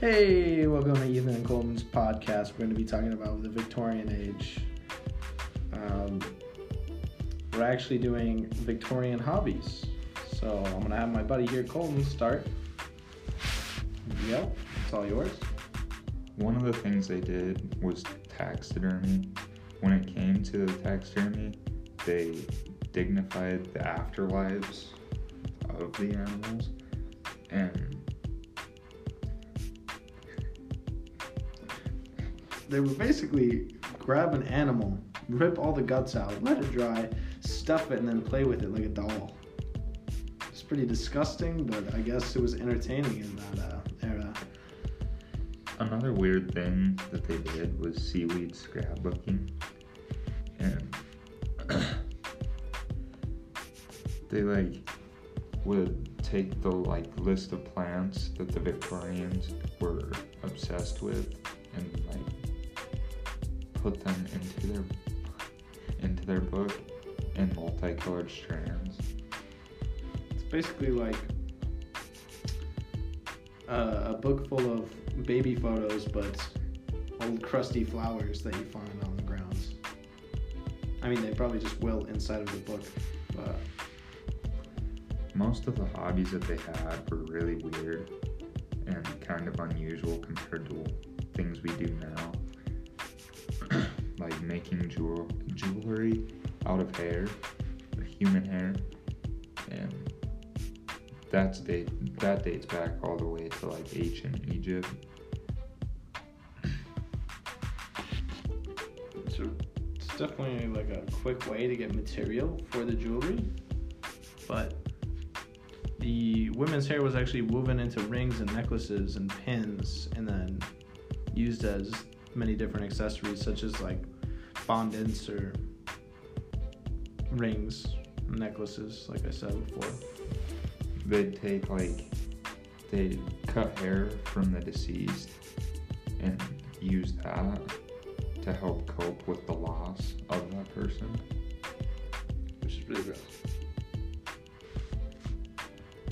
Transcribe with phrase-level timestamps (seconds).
[0.00, 2.52] Hey, welcome to Ethan and Colton's podcast.
[2.52, 4.60] We're going to be talking about the Victorian age.
[5.72, 6.20] Um,
[7.52, 9.86] we're actually doing Victorian hobbies.
[10.36, 12.46] So I'm going to have my buddy here, Colton, start.
[14.28, 15.32] Yep, it's all yours.
[16.36, 19.28] One of the things they did was taxidermy.
[19.80, 21.58] When it came to the taxidermy,
[22.06, 22.36] they
[22.92, 24.90] dignified the afterlives
[25.70, 26.68] of the animals
[27.50, 27.97] and
[32.68, 37.08] They would basically grab an animal, rip all the guts out, let it dry,
[37.40, 39.36] stuff it, and then play with it like a doll.
[40.48, 44.32] It's pretty disgusting, but I guess it was entertaining in that uh, era.
[45.78, 49.50] another weird thing that they did was seaweed scrapbooking
[50.58, 50.94] and
[54.28, 54.90] they like
[55.64, 60.10] would take the like list of plants that the Victorians were
[60.42, 61.34] obsessed with
[61.76, 62.07] and
[63.82, 64.84] put them into their
[66.00, 66.72] into their book
[67.36, 68.98] in multicolored strands.
[70.30, 71.16] It's basically like
[73.68, 76.48] uh, a book full of baby photos, but
[77.22, 79.74] old crusty flowers that you find on the grounds.
[81.02, 82.82] I mean, they probably just will inside of the book,
[83.36, 83.56] but
[85.38, 88.10] Most of the hobbies that they had were really weird
[88.86, 90.84] and kind of unusual compared to
[91.34, 92.17] things we do now.
[94.70, 96.24] Making jewel- jewelry
[96.66, 97.26] out of hair,
[98.18, 98.74] human hair,
[99.70, 100.12] and
[101.30, 101.88] that's date
[102.18, 104.88] that dates back all the way to like ancient Egypt.
[109.38, 109.50] a,
[109.94, 113.44] it's definitely like a quick way to get material for the jewelry.
[114.48, 114.74] But
[116.00, 120.58] the women's hair was actually woven into rings and necklaces and pins, and then
[121.34, 121.92] used as
[122.34, 124.02] many different accessories, such as like
[124.68, 125.52] fondants or
[127.32, 127.86] rings,
[128.28, 129.90] necklaces, like I said before.
[131.06, 132.12] They'd take like
[132.90, 135.30] they'd cut hair from the deceased
[136.20, 136.42] and
[136.80, 137.60] use that
[138.42, 141.18] to help cope with the loss of that person.
[142.62, 143.22] which is pretty gross.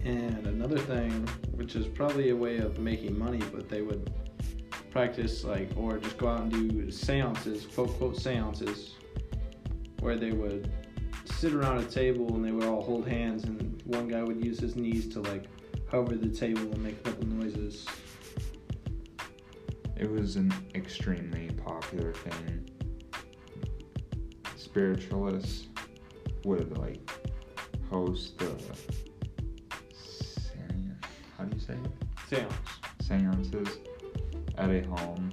[0.04, 1.10] And another thing,
[1.52, 4.12] which is probably a way of making money, but they would
[4.96, 8.94] practice like, or just go out and do seances, quote quote seances,
[10.00, 10.72] where they would
[11.26, 14.58] sit around a table and they would all hold hands, and one guy would use
[14.58, 15.44] his knees to like
[15.90, 17.84] hover the table and make a couple noises.
[19.98, 22.70] It was an extremely popular thing.
[24.56, 25.66] Spiritualists
[26.44, 27.10] would like
[27.90, 28.46] host the
[31.36, 31.90] how do you say it?
[32.30, 32.54] Seance.
[33.02, 33.78] seances
[34.58, 35.32] at a home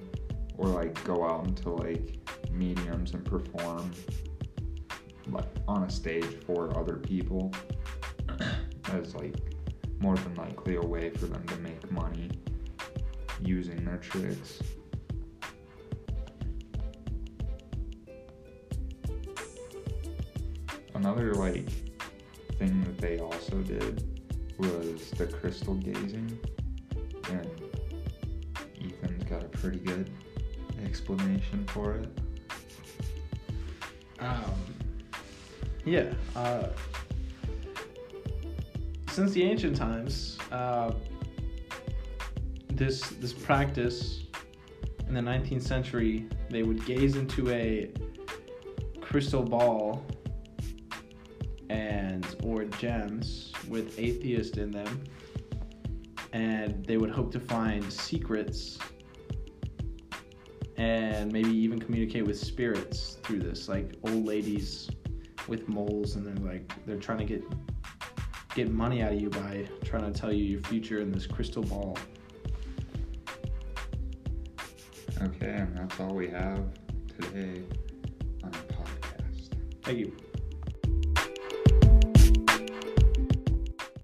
[0.57, 2.19] or like go out into like
[2.51, 3.91] mediums and perform
[5.27, 7.51] like on a stage for other people
[8.93, 9.35] as like
[9.99, 12.29] more than likely a way for them to make money
[13.41, 14.61] using their tricks.
[20.93, 21.69] Another like
[22.59, 24.03] thing that they also did
[24.57, 26.37] was the crystal gazing
[27.29, 27.49] and
[29.63, 30.09] pretty good
[30.83, 32.09] explanation for it.
[34.19, 34.75] Um,
[35.85, 36.11] yeah.
[36.35, 36.67] Uh,
[39.07, 40.91] since the ancient times, uh,
[42.71, 44.23] this this practice
[45.07, 47.89] in the 19th century, they would gaze into a
[48.99, 50.05] crystal ball
[51.69, 55.05] and or gems with atheist in them,
[56.33, 58.77] and they would hope to find secrets
[60.83, 64.89] and maybe even communicate with spirits through this like old ladies
[65.47, 67.41] with moles and they're like they're trying to get
[68.53, 71.63] get money out of you by trying to tell you your future in this crystal
[71.63, 71.97] ball
[75.21, 76.65] Okay, and that's all we have
[77.07, 77.61] today
[78.43, 79.53] on the podcast.
[79.83, 80.11] thank you